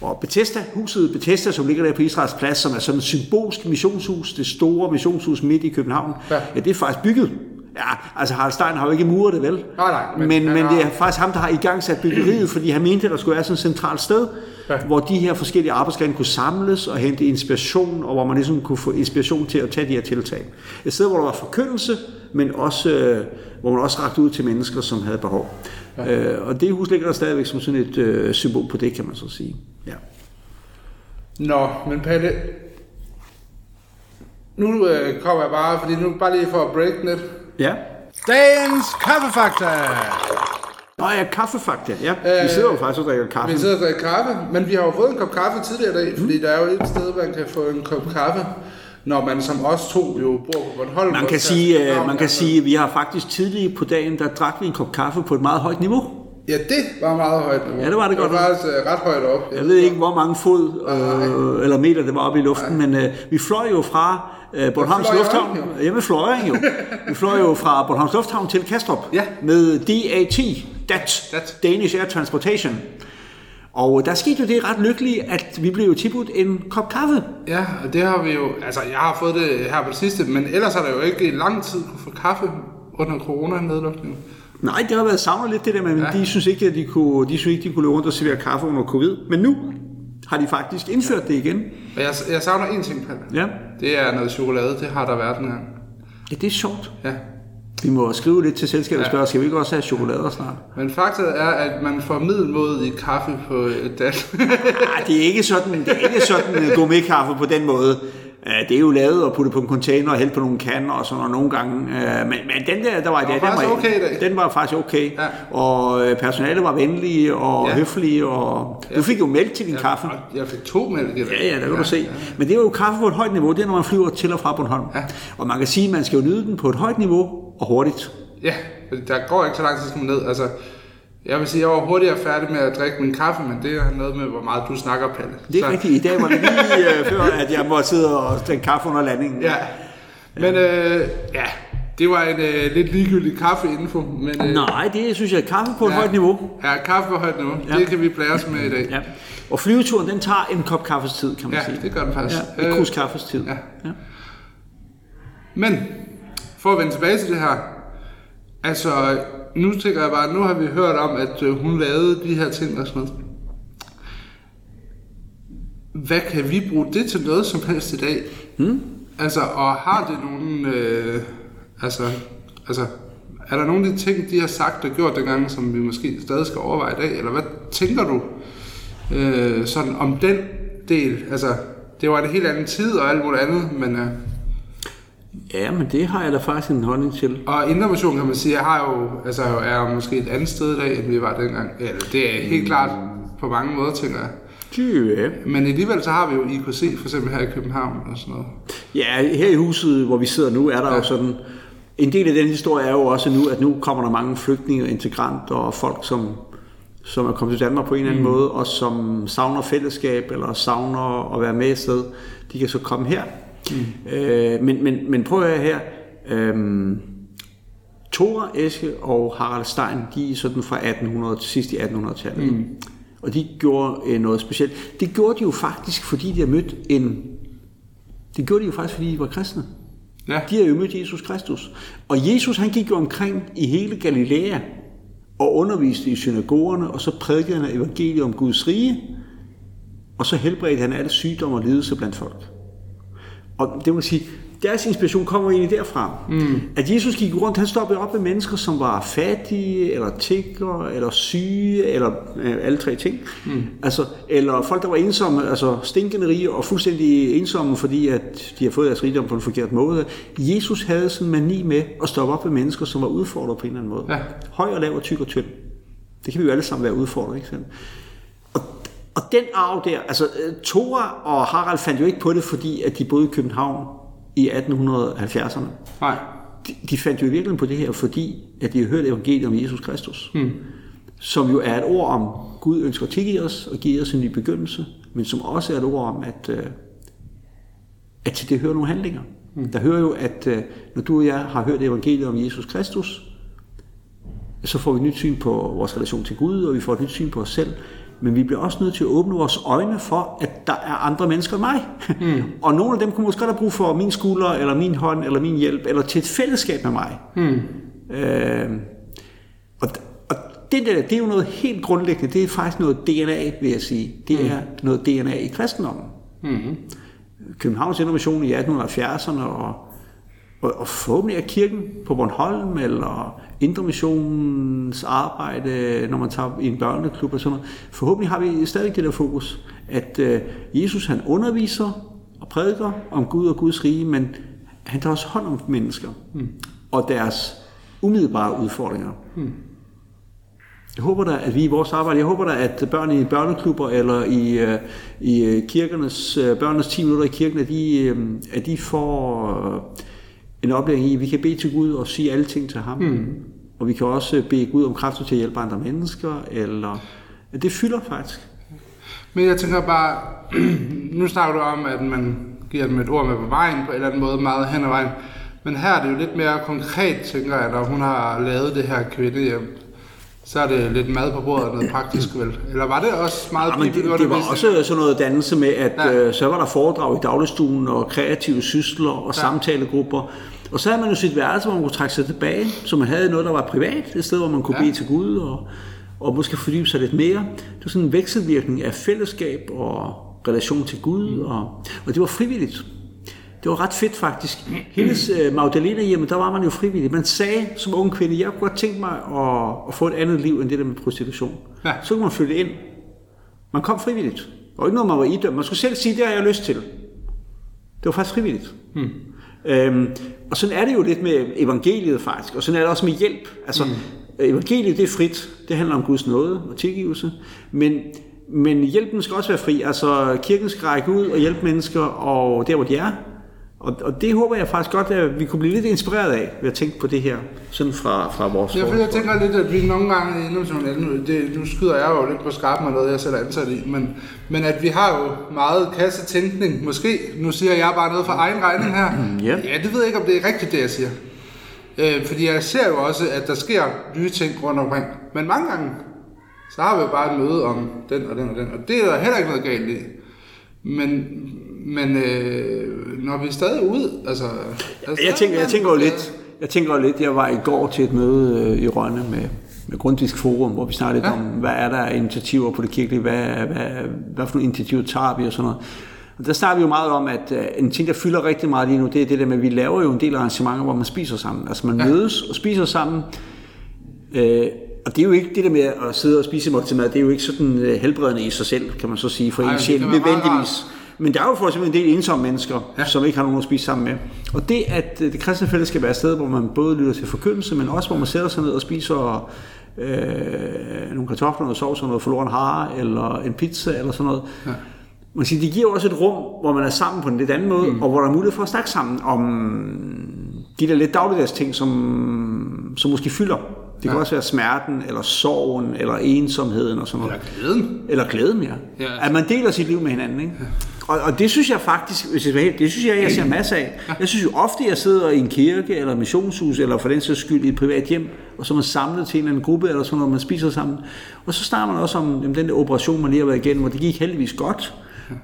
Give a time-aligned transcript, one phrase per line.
[0.00, 3.66] Og Bethesda, huset Bethesda, som ligger der på Israels plads, som er sådan et symbolsk
[3.66, 7.30] missionshus, det store missionshus midt i København, ja, ja det er faktisk bygget
[7.76, 9.52] Ja, altså Harald Stein har jo ikke muret det, vel?
[9.52, 10.16] Nej, nej.
[10.18, 12.82] Men, men, men det er faktisk ham, der har i gang sat byggeriet, fordi han
[12.82, 14.28] mente, at der skulle være sådan et centralt sted,
[14.68, 14.78] ja.
[14.78, 18.78] hvor de her forskellige arbejdsgrene kunne samles og hente inspiration, og hvor man ligesom kunne
[18.78, 20.44] få inspiration til at tage de her tiltag.
[20.84, 21.96] Et sted, hvor der var forkyndelse,
[22.32, 23.24] men også, øh,
[23.60, 25.54] hvor man også rakte ud til mennesker, som havde behov.
[25.96, 26.16] Ja.
[26.16, 29.06] Øh, og det hus ligger der stadigvæk som sådan et øh, symbol på det, kan
[29.06, 29.56] man så sige.
[29.86, 29.94] Ja.
[31.38, 32.32] Nå, men Palle,
[34.56, 37.20] nu øh, kommer jeg bare, fordi nu bare lige for at break lidt.
[37.58, 37.74] Ja.
[38.26, 39.66] Dagens kaffefakta.
[40.98, 41.96] Nå ja, kaffefakta.
[42.02, 43.52] Ja, øh, vi sidder jo faktisk og drikker kaffe.
[43.52, 46.04] Vi sidder og drikker kaffe, men vi har jo fået en kop kaffe tidligere i
[46.04, 46.20] dag, mm.
[46.20, 48.46] fordi der er jo et sted, man kan få en kop kaffe
[49.04, 51.12] når man som os to jo bor på Bornholm.
[51.12, 54.28] Man kan, sige, uh, man kan sige, at vi har faktisk tidligere på dagen, der
[54.28, 56.19] drak vi en kop kaffe på et meget højt niveau.
[56.50, 57.82] Ja, det var meget højt niveau.
[57.82, 58.30] Ja, det var det, det godt.
[58.30, 59.40] Det var faktisk uh, ret højt op.
[59.50, 60.62] Jeg, jeg ved ikke, hvor mange fod
[61.58, 62.86] uh, eller meter det var oppe i luften, Nej.
[62.86, 65.58] men uh, vi fløj jo fra uh, Bornholms Lufthavn.
[65.82, 66.54] Ja, med fløjring jo.
[67.08, 69.22] vi fløj jo fra Bornholms Lufthavn til Kastrup ja.
[69.42, 70.38] med DAT,
[70.88, 72.78] DAT, DAT, Danish Air Transportation.
[73.72, 77.22] Og der skete jo det ret lykkeligt, at vi blev jo tilbudt en kop kaffe.
[77.48, 80.24] Ja, og det har vi jo, altså jeg har fået det her på det sidste,
[80.24, 82.50] men ellers har der jo ikke i lang tid kunne få kaffe
[82.98, 84.18] under corona-nedlukningen.
[84.62, 86.18] Nej, det har været savnet lidt det der, men ja.
[86.18, 88.36] de synes ikke, at de kunne, de synes ikke, de kunne løbe rundt og servere
[88.36, 89.16] kaffe under covid.
[89.30, 89.56] Men nu
[90.26, 91.28] har de faktisk indført ja.
[91.28, 91.62] det igen.
[91.96, 93.22] Og jeg, jeg savner en ting, Palle.
[93.34, 93.46] Ja.
[93.80, 95.58] Det er noget chokolade, det har der været den her.
[96.30, 96.92] Ja, det er sjovt.
[97.04, 97.12] Ja.
[97.82, 100.54] Vi må skrive lidt til selskabet og spørge, skal vi ikke også have chokolade snart?
[100.76, 104.34] Men fakta er, at man får middelmåde i kaffe på dat.
[104.38, 104.48] Nej,
[105.06, 107.96] det er ikke sådan, det er ikke sådan uh, gourmet-kaffe på den måde.
[108.68, 111.06] Det er jo lavet og puttet på en container og hældt på nogle kander og
[111.06, 111.74] sådan og nogle gange.
[111.74, 114.28] Uh, men, men den der, der var, det var, den var, okay dag.
[114.28, 115.12] den var faktisk okay.
[115.12, 115.56] Ja.
[115.56, 117.74] Og personalet var venlige og ja.
[117.74, 118.26] høflige.
[118.26, 120.08] Og, du fik jo mælk til din jeg, kaffe.
[120.34, 121.38] Jeg fik to mælk i dag.
[121.40, 121.96] Ja, ja, der kan ja, du se.
[121.96, 122.10] Ja.
[122.38, 123.52] Men det er jo kaffe på et højt niveau.
[123.52, 124.84] Det er, når man flyver til og fra Bornholm.
[124.94, 125.00] Ja.
[125.38, 127.30] Og man kan sige, at man skal jo nyde den på et højt niveau
[127.60, 128.10] og hurtigt.
[128.42, 128.54] Ja,
[129.08, 130.26] der går ikke så lang tid, man ned.
[130.26, 130.42] Altså,
[131.26, 133.90] Jeg vil sige, jeg var hurtigere færdig med at drikke min kaffe, men det har
[133.90, 135.32] noget med, hvor meget du snakker, Palle.
[135.52, 135.94] Det er Så- rigtigt.
[136.04, 139.02] I dag var det lige øh, før, at jeg måtte sidde og drikke kaffe under
[139.02, 139.42] landingen.
[139.42, 139.54] Ja.
[140.34, 141.44] Men øh, ja,
[141.98, 144.00] det var en øh, lidt ligegyldig kaffeinfo.
[144.00, 145.96] Men, øh, Nej, det synes jeg er kaffe på et Ja.
[145.96, 146.50] højt niveau.
[146.64, 147.54] Ja, kaffe på højt niveau.
[147.68, 147.72] Ja.
[147.74, 147.78] Ja.
[147.80, 148.86] Det kan vi blære os med i dag.
[148.90, 148.98] Ja.
[149.50, 151.78] Og flyveturen, den tager en kop kaffes tid, kan man Ja, sige.
[151.82, 152.40] det gør den faktisk.
[152.58, 153.44] Ja, et Øh, krus kaffes tid.
[153.44, 153.54] ja.
[153.84, 153.90] Ja.
[155.54, 155.78] Men,
[156.58, 157.56] for at vende tilbage til det her.
[158.64, 158.90] Altså,
[159.56, 162.50] nu tænker jeg bare, nu har vi hørt om, at øh, hun lavede de her
[162.50, 163.14] ting og sådan noget.
[165.92, 168.22] Hvad kan vi bruge det til noget som helst i dag?
[168.56, 168.80] Hmm?
[169.18, 170.66] Altså, og har det nogen...
[170.66, 171.22] Øh,
[171.82, 172.02] altså,
[172.68, 172.86] altså,
[173.48, 176.18] er der nogle af de ting, de har sagt og gjort dengang, som vi måske
[176.22, 177.18] stadig skal overveje i dag?
[177.18, 178.22] Eller hvad tænker du
[179.14, 180.36] øh, sådan om den
[180.88, 181.24] del?
[181.30, 181.54] Altså,
[182.00, 183.96] det var en helt anden tid og alt muligt andet, men...
[183.96, 184.29] Øh,
[185.54, 187.38] ja, men det har jeg da faktisk en holdning til.
[187.46, 190.98] Og Indermission, kan man sige, har jo, altså, er måske et andet sted i dag,
[190.98, 191.70] end vi var dengang.
[191.80, 192.90] Eller det er helt klart
[193.40, 194.28] på mange måder, tænker jeg.
[195.16, 195.28] Ja.
[195.46, 198.46] Men alligevel så har vi jo IKC, for eksempel her i København og sådan noget.
[198.94, 200.96] Ja, her i huset, hvor vi sidder nu, er der ja.
[200.96, 201.34] jo sådan...
[201.98, 204.84] En del af den historie er jo også nu, at nu kommer der mange flygtninge
[204.84, 206.28] og integranter og folk, som,
[207.04, 208.30] som er kommet til Danmark på en eller anden mm.
[208.30, 212.04] måde, og som savner fællesskab eller savner at være med et sted.
[212.52, 213.22] De kan så komme her.
[213.70, 214.12] Mm.
[214.12, 215.78] Øh, men, men, men prøv at høre her.
[216.28, 217.00] Øhm,
[218.12, 222.52] Thora Eske og Harald Stein, de er sådan fra 1800 til sidst i 1800-tallet.
[222.52, 222.66] Mm.
[223.22, 224.72] Og de gjorde øh, noget specielt.
[225.00, 227.22] Det gjorde de jo faktisk, fordi de har mødt en...
[228.36, 229.64] Det gjorde de jo faktisk, fordi de var kristne.
[230.28, 231.70] Ja, De har jo mødt Jesus Kristus.
[232.08, 234.58] Og Jesus han gik jo omkring i hele Galilea
[235.38, 239.02] og underviste i synagogerne, og så prædikede han evangeliet om Guds rige,
[240.18, 242.44] og så helbredte han alle sygdomme og lidelser blandt folk.
[243.60, 244.22] Og det vil sige,
[244.62, 246.18] deres inspiration kommer egentlig derfra.
[246.28, 246.60] Mm.
[246.76, 251.10] At Jesus gik rundt, han stoppede op med mennesker, som var fattige, eller tiggere, eller
[251.10, 253.20] syge, eller øh, alle tre ting.
[253.46, 253.62] Mm.
[253.82, 258.64] Altså, eller folk, der var ensomme, altså stinkende rige og fuldstændig ensomme, fordi at de
[258.64, 260.04] har fået deres rigdom på en forkert måde.
[260.38, 263.66] Jesus havde sådan en mani med at stoppe op med mennesker, som var udfordret på
[263.66, 264.04] en eller anden måde.
[264.08, 264.18] Ja.
[264.50, 265.46] Høj og lav og tyk og tynd.
[266.26, 267.66] Det kan vi jo alle sammen være udfordret, ikke sandt?
[269.14, 272.82] Og, den arv der, altså øh, Thora og Harald fandt jo ikke på det, fordi
[272.82, 273.86] at de boede i København
[274.36, 275.60] i 1870'erne.
[276.00, 276.18] nej.
[276.66, 279.46] De, de fandt jo i virkeligheden på det her, fordi at de havde hørt evangeliet
[279.46, 280.30] om Jesus Kristus.
[280.34, 280.50] Mm.
[281.20, 282.28] Som jo er et ord om,
[282.60, 285.78] Gud ønsker at tilgive os og give os en ny begyndelse, men som også er
[285.78, 286.66] et ord om, at, øh,
[288.24, 289.20] at til det hører nogle handlinger.
[289.54, 289.70] Mm.
[289.70, 290.62] Der hører jo, at øh,
[290.94, 293.30] når du og jeg har hørt evangeliet om Jesus Kristus,
[294.64, 297.00] så får vi et nyt syn på vores relation til Gud, og vi får et
[297.00, 297.72] nyt syn på os selv.
[298.20, 301.28] Men vi bliver også nødt til at åbne vores øjne for, at der er andre
[301.28, 301.86] mennesker end mig.
[302.20, 302.42] Mm.
[302.62, 305.24] og nogle af dem kunne måske godt have brug for min skulder, eller min hånd,
[305.24, 307.18] eller min hjælp, eller til et fællesskab med mig.
[307.36, 307.60] Mm.
[308.14, 308.70] Øh,
[309.80, 309.88] og,
[310.30, 310.36] og
[310.72, 312.32] det der, det er jo noget helt grundlæggende.
[312.32, 314.14] Det er faktisk noget DNA, vil jeg sige.
[314.28, 316.04] Det er noget DNA i kristendommen.
[316.42, 316.76] Mm-hmm.
[317.58, 319.74] Københavns Innovation i 1870'erne, og,
[320.60, 326.66] og, og forhåbentlig er kirken på Bornholm, eller Indre Missionens arbejde, når man tager i
[326.66, 327.70] en børneklub og sådan noget.
[327.90, 330.40] Forhåbentlig har vi stadig det der fokus, at øh,
[330.74, 332.06] Jesus han underviser
[332.40, 334.36] og prædiker om Gud og Guds rige, men
[334.84, 336.48] han tager også hånd om mennesker mm.
[336.90, 337.54] og deres
[338.02, 339.10] umiddelbare udfordringer.
[339.36, 339.52] Mm.
[340.96, 343.88] Jeg håber da, at vi i vores arbejde, jeg håber da, at børn i børneklubber
[343.88, 344.78] eller i, øh,
[345.20, 348.08] i øh, kirkernes, øh, børnenes 10 minutter i kirken, at de,
[348.52, 349.96] at de får
[350.62, 352.98] en oplæring i, at vi kan bede til Gud og sige alle ting til ham.
[352.98, 353.26] Mm.
[353.78, 357.02] Og vi kan også bede Gud om kræfter til at hjælpe andre mennesker, eller
[357.62, 358.40] det fylder faktisk.
[359.34, 360.18] Men jeg tænker bare,
[361.20, 362.36] nu snakker du om, at man
[362.70, 364.88] giver dem et ord med på vejen på en eller anden måde, meget hen ad
[364.88, 365.08] vejen.
[365.64, 368.84] Men her er det jo lidt mere konkret, tænker jeg, når hun har lavet det
[368.84, 369.76] her kvindehjem.
[370.44, 372.58] Så er det lidt mad på bordet og noget praktisk, vel?
[372.70, 375.68] Eller var det også meget Ja, men det, det var også sådan noget dannelse med,
[375.68, 376.12] at Ja.
[376.12, 379.40] øh, så var der foredrag i dagligstuen og kreative sysler og ja.
[379.40, 380.30] samtalegrupper.
[380.72, 383.08] Og så havde man jo sit værelse, hvor man kunne trække sig tilbage, så man
[383.08, 384.82] havde noget, der var privat, et sted, hvor man kunne ja.
[384.82, 385.66] bede til Gud og,
[386.20, 387.38] og måske fordybe sig lidt mere.
[387.56, 390.14] Det var sådan en vekselvirkning af fællesskab og
[390.48, 391.40] relation til Gud, mm.
[391.44, 391.60] og,
[392.06, 392.84] og det var frivilligt.
[393.62, 394.58] Det var ret fedt faktisk.
[394.90, 397.12] Hendes øh, Magdalena hjemme, der var man jo frivillig.
[397.12, 400.40] Man sagde som ung kvinde, jeg kunne godt tænke mig at, at få et andet
[400.40, 401.54] liv end det der med prostitution.
[401.84, 401.92] Ja.
[402.02, 402.68] Så kunne man flytte ind.
[403.72, 404.36] Man kom frivilligt.
[404.36, 405.54] Der var ikke noget, man var idømt.
[405.54, 406.74] Man skulle selv sige, det har jeg lyst til.
[406.74, 408.74] Det var faktisk frivilligt.
[408.94, 409.10] Hmm.
[409.64, 410.08] Øhm,
[410.50, 413.12] og sådan er det jo lidt med evangeliet faktisk, og sådan er det også med
[413.12, 413.48] hjælp.
[413.66, 413.94] Altså, hmm.
[414.38, 415.48] evangeliet det er frit.
[415.68, 417.32] Det handler om Guds nåde og tilgivelse.
[417.72, 417.92] Men,
[418.48, 419.82] men hjælpen skal også være fri.
[419.82, 423.12] Altså, kirken skal række ud og hjælpe mennesker, og der hvor de er.
[423.80, 426.70] Og, og det håber jeg faktisk godt, at vi kunne blive lidt inspireret af, ved
[426.70, 427.36] at tænke på det her,
[427.70, 430.60] sådan fra, fra vores Ja, for jeg tænker lidt, at vi nogle gange nu,
[431.26, 433.82] det, nu skyder jeg jo lidt på skarpen med noget, jeg selv er ansat i,
[433.86, 434.16] men,
[434.48, 437.18] men at vi har jo meget kassetænkning, måske.
[437.36, 439.10] Nu siger jeg bare noget for egen regning her.
[439.42, 439.56] ja.
[439.56, 441.08] ja, det ved jeg ikke, om det er rigtigt, det jeg siger.
[441.98, 443.82] Øh, fordi jeg ser jo også, at der sker
[444.16, 445.04] nye ting rundt omkring.
[445.34, 445.90] Men mange gange,
[446.76, 449.04] så har vi jo bare et møde om den og den og den, og det
[449.04, 449.96] er der heller ikke noget galt i.
[450.82, 451.26] Men,
[451.94, 454.44] men øh, når vi er stadig ude, altså...
[455.02, 457.86] er Jeg tænker, jeg tænker jo lidt, jeg tænker jo lidt, jeg var i går
[457.88, 459.48] til et møde øh, i Rønne med,
[459.88, 461.32] med Grundtvisk Forum, hvor vi snakkede lidt Ja.
[461.32, 463.86] om, hvad er der af initiativer på det kirkelige, hvad, hvad,
[464.34, 465.76] hvad for nogle initiativer tager vi og sådan noget.
[466.38, 468.88] Og der snakker vi jo meget om, at øh, en ting, der fylder rigtig meget
[468.88, 470.94] lige nu, det er det der med, at vi laver jo en del arrangementer, hvor
[470.94, 471.68] man spiser sammen.
[471.68, 472.06] Altså man ja.
[472.06, 473.22] mødes og spiser sammen.
[474.34, 474.66] Øh,
[475.06, 477.16] og det er jo ikke det der med at sidde og spise måltid mad, det
[477.16, 479.68] er jo ikke sådan øh, helbredende i sig selv, kan man så sige, for Ej,
[479.68, 480.86] en det sjæl, være meget nødvendigvis.
[481.20, 483.04] Men der er jo for eksempel en del ensomme mennesker, ja.
[483.04, 484.14] som ikke har nogen at spise sammen med.
[484.54, 487.26] Og det, at øh, det kristne fællesskab er et sted, hvor man både lytter til
[487.26, 489.50] forkyndelse, men også hvor man sætter sig ned og spiser
[489.98, 494.42] øh, nogle kartofler, noget sovs og noget forloren hare, eller en pizza, eller sådan noget.
[494.66, 494.70] Ja.
[495.34, 497.68] Man siger, det giver også et rum, hvor man er sammen på en lidt anden
[497.68, 498.02] måde, mm.
[498.02, 499.40] og hvor der er mulighed for at snakke sammen om
[500.80, 503.56] de der lidt dagligdags ting, som, som måske fylder.
[503.56, 504.20] Det kan ja.
[504.20, 507.40] også være smerten, eller sorgen, eller ensomheden og sådan noget.
[507.42, 508.02] Eller glæden.
[508.08, 508.74] Eller glæden, ja.
[509.00, 509.26] Ja.
[509.26, 510.52] At man deler sit liv med hinanden, ikke?
[511.10, 513.98] Og, og det synes jeg faktisk, hvis jeg det synes jeg, jeg ser masser af.
[514.20, 517.40] Jeg synes jo ofte, jeg sidder i en kirke, eller missionshus, eller for den sags
[517.40, 519.88] skyld i et privat hjem, og så er man samlet til en eller anden gruppe,
[519.88, 520.98] eller sådan noget, man spiser sammen.
[521.46, 523.84] Og så snakker man også om jamen, den der operation, man lige har været igennem,
[523.84, 524.94] og det gik heldigvis godt.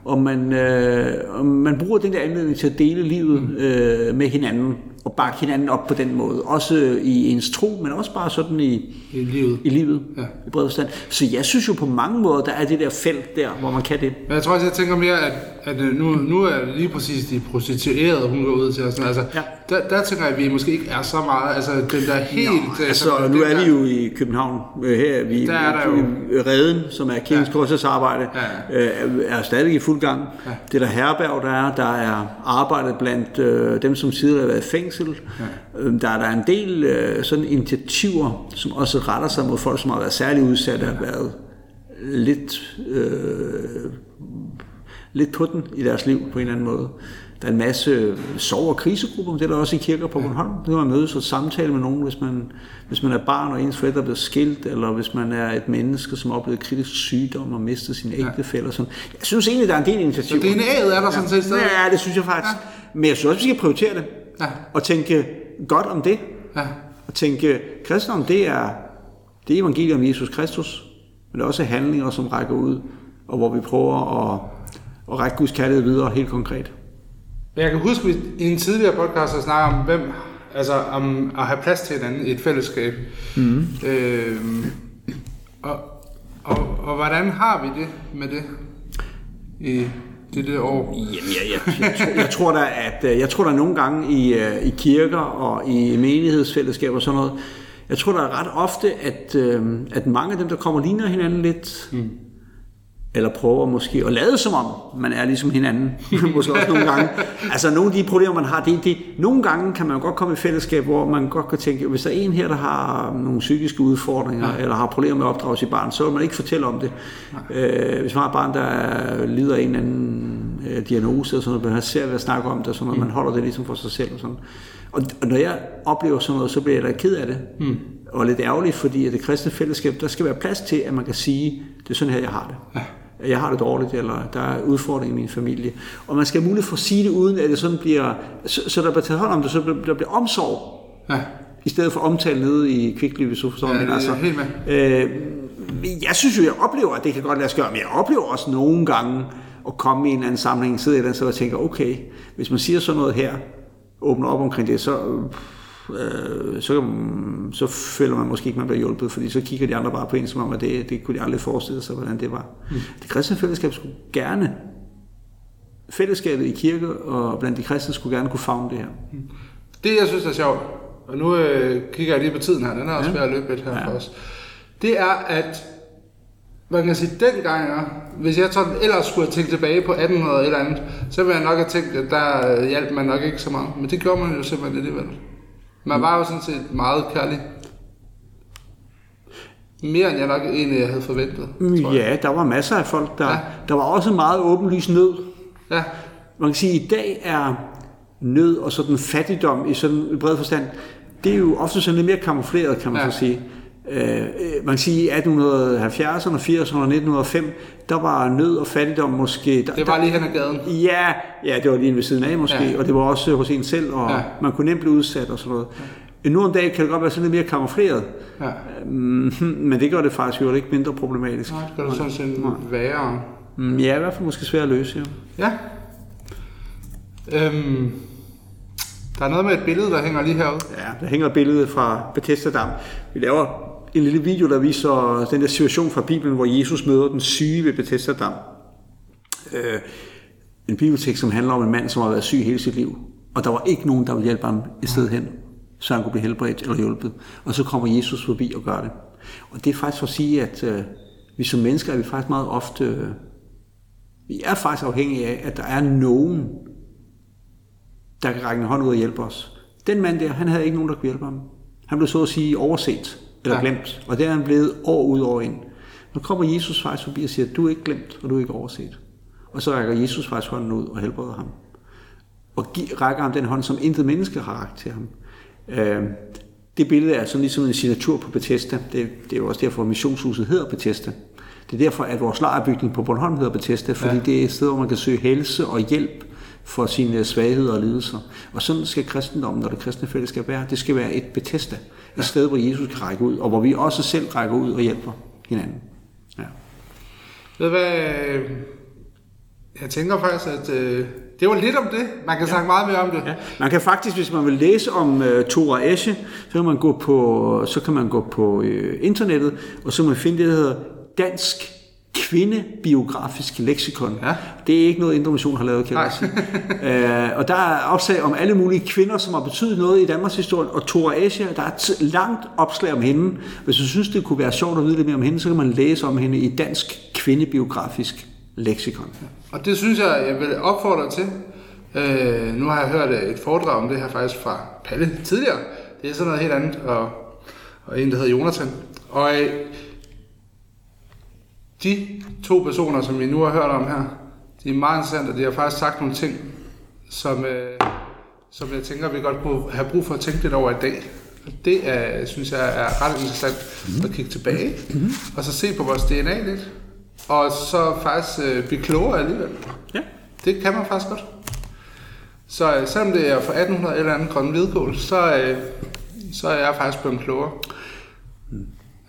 [0.05, 4.29] Og man, øh, og man bruger den der anledning til at dele livet øh, med
[4.29, 4.75] hinanden,
[5.07, 6.43] og bakke hinanden op på den måde.
[6.43, 9.59] Også i ens tro, men også bare sådan i, I livet.
[9.65, 10.23] i livet, Ja.
[10.47, 10.89] i bred forstand.
[11.11, 13.83] Så jeg synes jo på mange måder, der er det der felt der, hvor man
[13.83, 14.13] kan det.
[14.29, 15.33] Men jeg tror også, jeg tænker mere, at,
[15.65, 18.85] at øh, nu, nu er det lige præcis de prostituerede, hun går ud til.
[18.85, 19.41] Og sådan, altså, Ja.
[19.69, 22.51] der, der tænker jeg, at vi måske ikke er så meget, altså den der helt...
[22.81, 24.61] øh, Altså, nu er vi jo i København.
[24.85, 27.89] Øh, Her er vi Der er der jo- Reden, som er kirkens Ja.
[27.89, 28.27] arbejde,
[28.71, 28.79] Ja.
[28.81, 30.21] øh, er stadig i fuld gang.
[30.47, 30.51] Ja.
[30.73, 31.75] Det er der herberg, der er.
[31.75, 34.96] Der er arbejdet blandt øh, dem, som tidligere har været i fængsel.
[35.05, 35.81] Ja.
[35.81, 39.81] Øh, der er der en del øh, sådan initiativer, som også retter sig mod folk,
[39.81, 41.33] som har været særlig udsatte, har været
[42.03, 43.91] lidt, øh,
[45.13, 46.89] lidt på den i deres liv på en eller anden måde.
[47.43, 50.51] Der er en masse sorg- og krisegrupper, det er der også i kirker på Bornholm.
[50.59, 52.53] Det kan man mødes og samtale med nogen, hvis man,
[52.89, 55.69] hvis man er barn og ens forældre er blevet skilt, eller hvis man er et
[55.69, 58.73] menneske, som har oplevet kritisk sygdom og mistet sin ægtefælle.
[58.73, 58.93] Sådan.
[59.13, 60.41] Jeg synes egentlig, der er en del initiativer.
[60.41, 61.63] Så DNA'et er der sådan set stadig.
[61.63, 62.55] Ja, det synes jeg faktisk.
[62.55, 62.69] Ja.
[62.95, 64.05] Men jeg synes også, vi skal prioritere det.
[64.41, 64.47] Ja.
[64.73, 65.27] Og tænke
[65.69, 66.19] godt om det.
[66.57, 66.67] Ja.
[67.07, 68.71] Og tænke, kristendom, det er,
[69.49, 70.85] det er evangeliet om Jesus Kristus.
[71.33, 72.81] Men det er også handlinger, som rækker ud,
[73.29, 74.41] og hvor vi prøver at,
[75.13, 76.73] at række Guds kærlighed videre helt konkret.
[77.57, 80.13] Jeg kan huske, at vi i en tidligere podcast har snakket om, hvem,
[80.55, 82.95] altså om at have plads til hinanden i et fællesskab.
[83.37, 83.67] Mm.
[83.87, 84.67] Øh,
[85.63, 85.79] og,
[86.45, 88.43] og, og hvordan har vi det med det
[89.61, 89.87] i
[90.37, 90.95] det der år?
[90.97, 94.13] Jamen, jeg, jeg, jeg, tror, jeg tror da, at øh, jeg tror der nogle gange
[94.13, 97.33] i, øh, i kirker og i menighedsfællesskaber og sådan noget,
[97.89, 101.07] jeg tror der er ret ofte, at, øh, at mange af dem, der kommer, ligner
[101.07, 101.89] hinanden lidt.
[101.93, 102.11] Mm.
[103.17, 105.91] Eller prøver måske at lade som om, man er ligesom hinanden.
[106.35, 107.09] måske også nogle gange.
[107.53, 110.33] Altså nogle af de problemer, man har, det, det, nogle gange kan man godt komme
[110.33, 113.39] i fællesskab, hvor man godt kan tænke, hvis der er en her, der har nogle
[113.39, 114.63] psykiske udfordringer, ja.
[114.63, 116.93] eller har problemer med at opdrage sit barn, så vil man ikke fortælle om det.
[117.51, 121.43] Øh, hvis man har et barn, der lider af en eller anden øh, diagnose, og
[121.43, 123.33] sådan noget, man har svært ved at snakke om det, og sådan noget, man holder
[123.33, 124.15] det ligesom for sig selv.
[124.15, 124.37] Og, sådan.
[124.93, 127.39] Og, og når jeg oplever sådan noget, så bliver jeg da ked af det.
[127.61, 127.77] Mm.
[128.13, 131.05] Og lidt ærgerligt, fordi at det kristne fællesskab, der skal være plads til, at man
[131.05, 132.81] kan sige, det er sådan her, jeg har det.
[132.81, 132.85] Ja
[133.29, 135.73] jeg har det dårligt, eller der er udfordringer i min familie.
[136.09, 138.15] Og man skal have mulighed for at sige det, uden at det sådan bliver,
[138.47, 140.73] så, så der bliver taget hånd om det, så der, bliver omsorg,
[141.11, 141.21] Ja.
[141.65, 144.15] i stedet for omtale nede i Kvickly, hvis du forstår, Ja, jeg det er mener.
[144.17, 144.75] helt med.
[144.75, 147.89] Øh, jeg synes jo, jeg oplever, at det kan godt lade sig gøre, men jeg
[147.95, 149.25] oplever også nogle gange
[149.67, 151.97] at komme i en anden sammenhæng, sidde i den, så jeg tænker, okay,
[152.37, 153.33] hvis man siger sådan noget her,
[154.01, 154.99] åbner op omkring det, så,
[155.91, 156.85] øh, så,
[157.53, 160.17] så føler man måske ikke, man bliver hjulpet, fordi så kigger de andre bare på
[160.17, 162.47] en, som om, at det, det kunne de aldrig forestille sig, hvordan det var.
[162.71, 162.77] Mm.
[163.03, 164.55] Det kristne fællesskab skulle gerne,
[165.91, 168.87] fællesskabet i kirke og blandt de kristne skulle gerne kunne favne det her.
[169.85, 170.61] Det, jeg synes er sjovt,
[171.09, 173.17] og nu øh, kigger jeg lige på tiden her, den er også Ja.
[173.17, 173.87] ved at løbe lidt her Ja.
[173.87, 174.13] for os,
[174.83, 175.65] det er, at
[176.69, 177.81] man kan sige, dengang, ja,
[178.21, 181.45] hvis jeg sådan ellers skulle have tænkt tilbage på 1800 eller andet, så ville jeg
[181.45, 183.69] nok have tænkt, at der øh, hjalp man nok ikke så meget.
[183.81, 185.05] Men det gjorde man jo simpelthen alligevel.
[185.87, 187.41] Man var jo sådan set meget kærlig.
[189.83, 191.93] Mere end jeg nok egentlig havde forventet, jeg.
[191.93, 193.39] Ja, der var masser af folk, der, ja.
[193.69, 195.15] der var også meget åbenlyst nød.
[195.71, 195.83] Ja,
[196.39, 197.55] Man kan sige, at i dag er
[198.21, 200.65] nød og sådan fattigdom i sådan en bred forstand,
[201.25, 203.11] det er jo ofte sådan lidt mere kamufleret, kan man Ja.
[203.11, 203.41] så sige.
[203.91, 204.21] Øh,
[204.65, 207.53] man kan sige, i 1870'erne, 80'erne og 1905,
[207.89, 209.65] der var nød og fattigdom måske...
[209.67, 210.57] Der, Det var lige hen ad gaden.
[210.69, 211.07] Ja,
[211.45, 212.79] ja, det var lige ved siden af måske, Ja.
[212.79, 214.17] og det var også hos en selv, og Ja.
[214.43, 215.67] man kunne nemt blive udsat og sådan noget.
[216.25, 216.31] Ja.
[216.31, 218.05] Nu om dagen kan det godt være sådan lidt mere kamufleret,
[218.41, 218.51] Ja.
[218.85, 221.53] mm, men det gør det faktisk jo ikke mindre problematisk.
[221.53, 222.37] Nej, det gør det sådan set
[222.71, 223.21] værre.
[223.57, 225.05] Mm, Ja, i hvert fald måske svært at løse,
[225.39, 225.51] ja.
[227.33, 227.47] Ja.
[227.47, 227.93] Øhm,
[229.19, 230.61] der er noget med et billede, der hænger lige herude.
[230.79, 232.69] Ja, der hænger et billede fra Bethesda Dam.
[233.15, 233.47] Vi laver
[233.99, 237.65] en lille video, der viser den der situation fra Bibelen, hvor Jesus møder den syge
[237.65, 238.33] ved Bethesda Dam.
[239.53, 239.81] Øh,
[240.69, 242.99] en bibeltekst, som handler om en mand, som har været syg hele sit liv.
[243.35, 245.29] Og der var ikke nogen, der ville hjælpe ham et sted hen,
[245.79, 247.13] så han kunne blive helbredt eller hjulpet.
[247.45, 248.91] Og så kommer Jesus forbi og gør det.
[249.51, 250.83] Og det er faktisk for at sige, at øh,
[251.37, 252.85] vi som mennesker er vi faktisk meget ofte...
[252.85, 253.09] Øh,
[254.29, 256.49] vi er faktisk afhængige af, at der er nogen,
[258.23, 259.59] der kan række en hånd ud og hjælpe os.
[259.87, 261.41] Den mand der, han havde ikke nogen, der kunne hjælpe ham.
[261.87, 263.63] Han blev så at sige overset eller Ja.
[263.71, 265.55] glemt, og det er han blevet år ud og år ind.
[266.15, 268.53] Nu kommer Jesus faktisk forbi og siger, du er ikke glemt, og du er ikke
[268.53, 268.99] overset.
[269.53, 271.47] Og så rækker Jesus faktisk hånden ud og helbreder ham.
[272.57, 272.67] Og
[273.01, 275.09] rækker ham den hånd, som intet menneske har rækket til ham.
[275.69, 276.03] Øh,
[276.77, 278.79] det billede er sådan ligesom en signatur på Bethesda.
[278.93, 281.13] Det, det er jo også derfor, at missionshuset hedder Bethesda.
[281.71, 284.15] Det er derfor, at vores lejrbygning på Bornholm hedder Bethesda, fordi Ja.
[284.15, 284.23] ja.
[284.27, 286.25] det er et sted, hvor man kan søge helse og hjælp
[286.65, 288.19] for sine svagheder og lidelser.
[288.53, 290.67] Og sådan skal kristendommen og det kristne fællesskab være.
[290.71, 291.77] Det skal være et Bethesda.
[292.19, 294.81] Et sted, hvor Jesus kan række ud, og hvor vi også selv rækker ud og
[294.81, 295.13] hjælper
[295.49, 295.81] hinanden.
[296.39, 296.45] Ja.
[297.59, 297.93] Ved hvad?
[298.29, 298.51] øh,
[299.81, 301.07] Jeg tænker faktisk, at øh,
[301.41, 302.09] det var lidt om det.
[302.27, 302.51] Man kan ja.
[302.51, 303.23] snakke meget mere om det.
[303.27, 303.35] Ja.
[303.61, 306.15] Man kan faktisk, hvis man vil læse om uh, Tora Esche,
[306.49, 308.67] så kan man gå på, så kan man gå på uh,
[309.01, 310.77] internettet, og så kan man finde det, der hedder
[311.19, 311.76] Dansk
[312.23, 314.19] Kvindebiografisk Leksikon.
[314.23, 314.35] Ja.
[314.67, 316.31] Det er ikke noget, Indre Mission har lavet, kan jeg sige.
[316.71, 320.37] uh, og der er opslag om alle mulige kvinder, som har betydet noget i Danmarks
[320.37, 323.37] historie, og Tora Esche, der er et langt opslag om hende.
[323.65, 325.57] Hvis du synes, det kunne være sjovt at vide lidt mere om hende, så kan
[325.57, 328.27] man læse om hende i Dansk Kvindebiografisk
[328.57, 329.11] Leksikon.
[329.53, 331.25] Og det synes jeg, jeg vil opfordre dig til.
[331.95, 335.57] Øh, nu har jeg hørt øh, et foredrag om det her faktisk fra Palle tidligere.
[336.03, 337.09] Det er sådan noget helt andet, og,
[337.87, 338.71] og en, der hedder Jonathan.
[339.11, 339.51] Og øh,
[341.83, 344.03] de to personer, som vi nu har hørt om her,
[344.65, 346.39] de er meget interessante, og de har faktisk sagt nogle ting,
[347.11, 347.81] som, øh,
[348.51, 351.03] som jeg tænker, vi godt kunne have brug for at tænke lidt over i dag.
[351.65, 353.57] Det er, synes jeg er ret interessant
[354.05, 354.75] at kigge tilbage,
[355.37, 356.71] og så se på vores DNA lidt,
[357.29, 359.49] og så faktisk øh, blive klogere alligevel.
[359.95, 360.01] Ja.
[360.45, 361.25] Det kan man faktisk godt.
[362.47, 365.59] Så øh, selvom det er fra 1800 eller andet grønne hvidkål, så, øh,
[366.33, 367.51] så er jeg faktisk blevet klogere.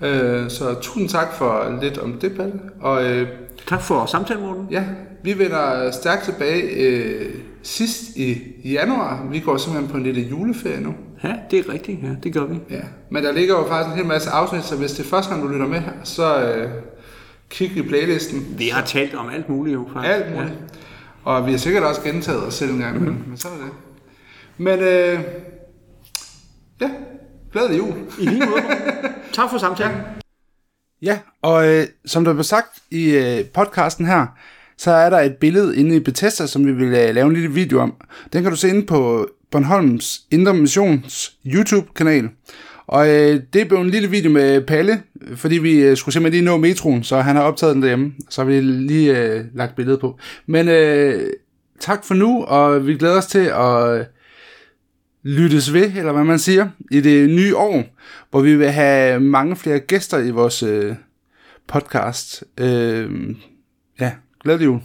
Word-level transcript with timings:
Øh, 0.01 0.49
så 0.49 0.75
tusind 0.81 1.09
tak 1.09 1.33
for 1.33 1.79
lidt 1.81 1.97
om 1.97 2.13
det, 2.13 2.35
Palle. 2.35 2.59
Og 2.81 3.05
øh, 3.05 3.27
Tak 3.67 3.81
for 3.81 4.05
samtalen, 4.05 4.43
Morten. 4.43 4.67
ja, 4.71 4.83
vi 5.23 5.39
vender 5.39 5.91
stærkt 5.91 6.23
tilbage 6.23 6.61
øh, 6.61 7.33
sidst 7.63 8.01
i 8.15 8.37
januar. 8.65 9.27
Vi 9.31 9.39
går 9.39 9.57
simpelthen 9.57 9.91
på 9.91 9.97
en 9.97 10.03
lille 10.03 10.21
juleferie 10.21 10.81
nu. 10.81 10.93
Ja, 11.23 11.33
det 11.51 11.59
er 11.59 11.73
rigtigt. 11.73 12.03
Ja, 12.03 12.09
det 12.23 12.33
gør 12.33 12.45
vi. 12.45 12.59
Ja. 12.69 12.81
Men 13.11 13.23
der 13.23 13.31
ligger 13.31 13.57
jo 13.59 13.67
faktisk 13.67 13.89
en 13.91 13.95
hel 13.97 14.05
masse 14.05 14.29
afsnit, 14.29 14.63
så 14.63 14.75
hvis 14.75 14.91
det 14.91 15.05
er 15.05 15.09
første 15.09 15.31
gang, 15.31 15.43
du 15.43 15.47
lytter 15.47 15.67
med 15.67 15.79
her, 15.79 15.91
så 16.03 16.41
øh, 16.41 16.69
kig 17.49 17.77
i 17.77 17.81
playlisten. 17.81 18.45
Vi 18.57 18.67
har 18.67 18.81
talt 18.85 19.15
om 19.15 19.29
alt 19.29 19.49
muligt 19.49 19.73
jo, 19.73 19.87
faktisk. 19.93 20.13
Alt 20.13 20.35
muligt. 20.35 20.51
Ja. 20.53 21.31
Og 21.31 21.45
vi 21.45 21.51
har 21.51 21.57
sikkert 21.57 21.83
også 21.83 22.01
gentaget 22.01 22.43
os 22.43 22.53
selv 22.53 22.71
en 22.71 22.79
gang, 22.79 23.03
men, 23.03 23.23
men 23.27 23.37
så 23.37 23.47
er 23.47 23.51
det. 23.51 23.71
Men 24.57 24.79
øh, 24.79 25.19
ja, 26.81 26.89
glædelig 27.51 27.77
jul. 27.77 27.93
I 28.19 28.25
lige 28.25 28.45
måde. 28.45 28.61
tak 29.37 29.49
for 29.49 29.57
samtalen. 29.57 29.97
Ja, 31.01 31.19
og 31.41 31.67
øh, 31.67 31.85
som 32.05 32.25
der 32.25 32.33
blev 32.33 32.43
sagt 32.43 32.79
i 32.91 33.09
øh, 33.09 33.45
podcasten 33.45 34.05
her, 34.05 34.25
så 34.77 34.91
er 34.91 35.09
der 35.09 35.19
et 35.19 35.35
billede 35.35 35.77
inde 35.77 35.95
i 35.95 35.99
Bethesda, 35.99 36.47
som 36.47 36.65
vi 36.65 36.71
vil 36.71 36.87
øh, 36.87 37.15
lave 37.15 37.27
en 37.27 37.33
lille 37.33 37.51
video 37.51 37.79
om. 37.79 37.93
Den 38.33 38.43
kan 38.43 38.51
du 38.51 38.57
se 38.57 38.69
inde 38.69 38.85
på 38.85 39.27
Bornholms 39.51 40.21
Indre 40.31 40.53
Missions 40.53 41.33
YouTube-kanal. 41.45 42.29
Og 42.87 43.09
øh, 43.09 43.41
det 43.53 43.67
blev 43.67 43.79
en 43.79 43.89
lille 43.89 44.09
video 44.09 44.31
med 44.31 44.61
Palle, 44.61 45.01
fordi 45.35 45.57
vi 45.57 45.79
øh, 45.79 45.97
skulle 45.97 46.13
simpelthen 46.13 46.43
lige 46.43 46.51
nå 46.51 46.57
metroen, 46.57 47.03
så 47.03 47.21
han 47.21 47.35
har 47.35 47.43
optaget 47.43 47.75
den 47.75 47.81
derhjemme. 47.81 48.13
Så 48.29 48.41
har 48.41 48.49
vi 48.49 48.61
lige 48.61 49.17
øh, 49.17 49.45
lagt 49.53 49.75
billedet 49.75 49.99
på. 49.99 50.19
Men 50.45 50.67
øh, 50.67 51.29
tak 51.79 52.05
for 52.05 52.13
nu, 52.13 52.43
og 52.43 52.87
vi 52.87 52.97
glæder 52.97 53.17
os 53.17 53.25
til 53.25 53.51
at 53.55 54.07
lyttes 55.27 55.73
ved, 55.73 55.91
eller 55.95 56.11
hvad 56.11 56.23
man 56.23 56.39
siger, 56.39 56.69
i 56.91 57.01
det 57.01 57.29
nye 57.29 57.55
år, 57.55 57.83
hvor 58.29 58.41
vi 58.41 58.55
vil 58.55 58.71
have 58.71 59.19
mange 59.19 59.55
flere 59.55 59.79
gæster 59.79 60.17
i 60.17 60.29
vores 60.29 60.63
øh, 60.63 60.95
podcast. 61.67 62.43
Øh, 62.57 63.35
ja, 63.99 64.11
glædelig 64.43 64.65
jul. 64.65 64.81